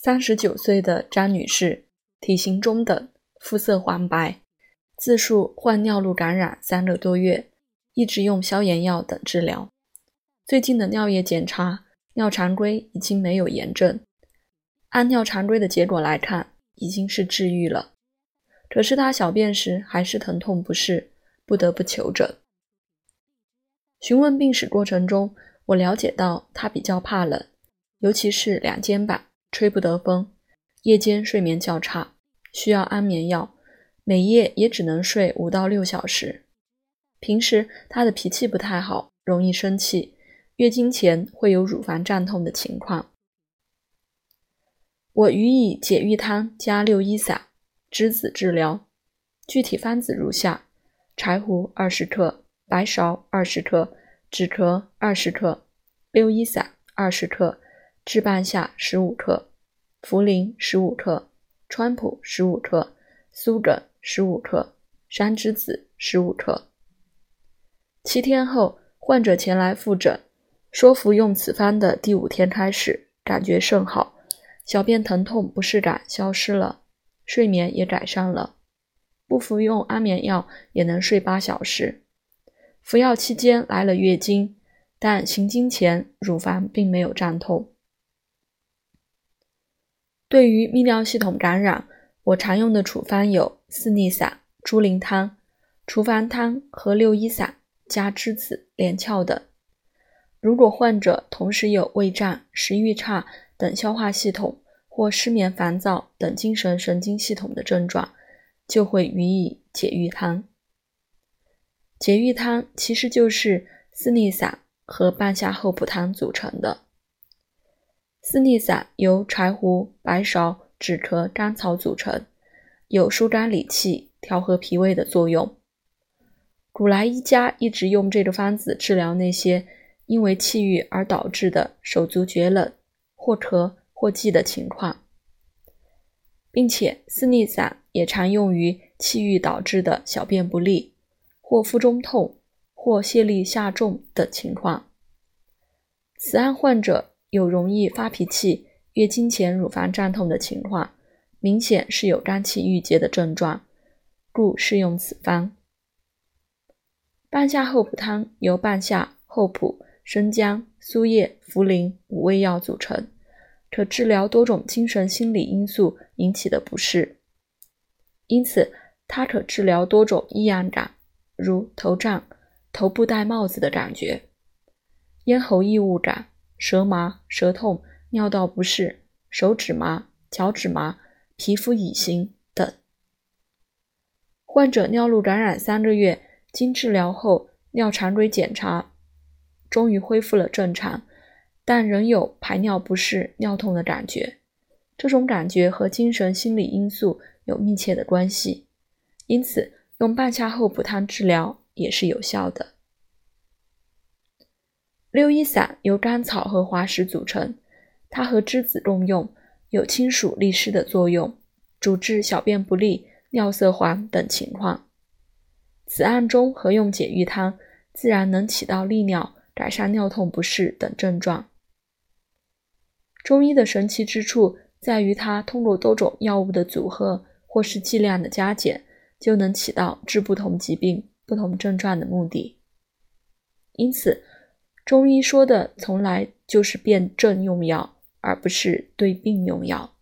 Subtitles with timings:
[0.00, 1.84] 三十九岁的张女士，
[2.20, 3.08] 体型中等，
[3.40, 4.40] 肤色黄白，
[4.96, 7.50] 自述患尿路感染三个多月，
[7.94, 9.68] 一直用消炎药等治疗。
[10.46, 11.84] 最近的尿液检查，
[12.14, 13.98] 尿常规已经没有炎症。
[14.90, 17.94] 按尿常规的结果来看，已经是治愈了。
[18.68, 21.10] 可是她小便时还是疼痛不适，
[21.44, 22.36] 不得不求诊。
[23.98, 25.34] 询问病史过程中，
[25.66, 27.44] 我了解到她比较怕冷，
[27.98, 29.24] 尤其是两肩膀。
[29.50, 30.32] 吹不得风，
[30.82, 32.14] 夜间睡眠较差，
[32.52, 33.54] 需要安眠药，
[34.04, 36.44] 每夜也只能睡五到六小时。
[37.20, 40.14] 平时她的脾气不太好，容易生气，
[40.56, 43.10] 月经前会有乳房胀痛的情况。
[45.12, 47.46] 我予以解郁汤加六一散、
[47.90, 48.86] 栀子治疗。
[49.48, 50.66] 具体方子如下：
[51.16, 53.96] 柴胡二十克，白芍二十克，
[54.30, 55.66] 止咳二十克，
[56.12, 57.58] 六一散二十克。
[58.08, 59.50] 炙半夏十五克，
[60.00, 61.28] 茯苓十五克，
[61.68, 62.94] 川普十五克，
[63.32, 64.74] 苏梗十五克，
[65.10, 66.68] 山栀子十五克。
[68.04, 70.18] 七天后，患者前来复诊，
[70.72, 74.14] 说服用此方的第五天开始，感觉甚好，
[74.64, 76.80] 小便疼痛不适感消失了，
[77.26, 78.54] 睡眠也改善了，
[79.26, 82.02] 不服用安眠药也能睡八小时。
[82.80, 84.56] 服药期间来了月经，
[84.98, 87.70] 但行经前乳房并没有胀痛。
[90.28, 91.88] 对于泌尿系统感染，
[92.22, 95.36] 我常用的处方有四逆散、猪苓汤、
[95.86, 99.40] 厨房汤和六一散加栀子、连翘等。
[100.40, 108.12] 如果患者同时有胃胀、食欲差等消化系统或失眠、烦躁等精神神经系统的症状，
[108.66, 110.44] 就会予以解郁汤。
[111.98, 116.82] 解郁汤其实就是四逆散和半夏厚朴汤组成的。
[118.20, 122.26] 四逆散由柴胡、白芍、止咳、甘草组成，
[122.88, 125.56] 有疏肝理气、调和脾胃的作用。
[126.72, 129.66] 古来医家一直用这个方子治疗那些
[130.06, 132.72] 因为气郁而导致的手足厥冷、
[133.14, 135.04] 或咳或悸的情况，
[136.50, 140.92] 并且四逆散也常用于气郁导致的小便不利、
[141.40, 142.36] 或腹中痛、
[142.74, 144.90] 或泄力下重等情况。
[146.18, 147.12] 此案患者。
[147.30, 150.92] 有容易发脾气、月经前乳房胀痛的情况，
[151.40, 153.64] 明显是有肝气郁结的症状，
[154.32, 155.54] 故适用此方。
[157.28, 163.06] 半夏厚朴汤由半夏、厚朴、生姜、苏叶、茯苓五味药组成，
[163.70, 167.18] 可治疗多种精神心理因素引起的不适，
[168.26, 168.72] 因此
[169.06, 170.92] 它可治疗多种异样感，
[171.36, 172.26] 如头胀、
[172.72, 174.22] 头部戴帽子的感觉、
[175.24, 176.28] 咽喉异物感。
[176.58, 180.98] 舌麻、舌痛、尿道不适、手指麻、脚趾麻、
[181.36, 182.74] 皮肤乙型等。
[184.44, 186.20] 患者尿路感染三个月，
[186.52, 188.92] 经治疗后尿常规检查
[189.70, 191.02] 终于恢复了正常，
[191.64, 194.38] 但仍有排尿不适、尿痛的感觉。
[194.96, 198.66] 这种感觉和精神心理因素有密切的关系，
[199.26, 202.74] 因此用半夏厚朴汤治疗也是有效的。
[205.10, 207.54] 六一散由甘草和滑石组成，
[208.10, 209.32] 它和栀子共用，
[209.70, 211.34] 有清暑利湿的作用，
[211.80, 214.86] 主治小便不利、尿色黄等情况。
[215.86, 217.58] 此案中合用解郁汤，
[217.94, 221.48] 自然能起到利尿、改善尿痛不适等症状。
[223.24, 228.84] 中医的神奇之处在于，它通过多种药物的组合或是剂量的加减，
[229.18, 232.58] 就能起到治不同疾病、不同症状的目的。
[233.72, 234.22] 因此。
[234.88, 239.94] 中医说的从来就是辨证用药，而不是对病用药。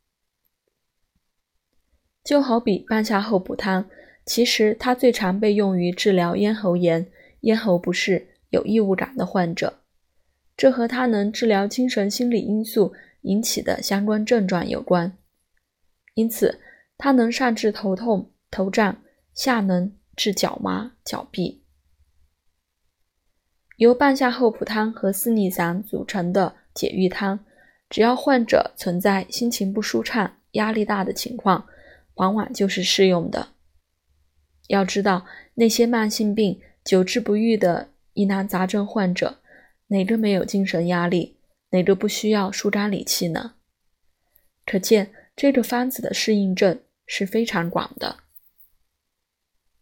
[2.22, 3.90] 就好比半夏厚朴汤，
[4.24, 7.10] 其实它最常被用于治疗咽喉炎、
[7.40, 9.80] 咽喉不适、有异物感的患者，
[10.56, 15.18] 这和它能治疗精神心理因素引起的相关症状有关。
[16.14, 16.60] 因此，
[16.96, 19.02] 它能上治头痛、头胀，
[19.34, 21.65] 下能治脚麻、脚痹。
[23.76, 27.40] 由半夏厚朴汤和四逆散组成的解郁汤，
[27.90, 31.66] 只要患者存在心情不舒畅、压力大的情况，
[32.14, 33.48] 往往就是适用的。
[34.68, 39.40] 要知道，那些慢性病久治不愈的疑难杂症患者，
[39.88, 41.36] 哪个没有精神压力，
[41.70, 43.56] 哪个不需要疏肝理气呢？
[44.64, 48.16] 可见这个方子的适应症是非常广的。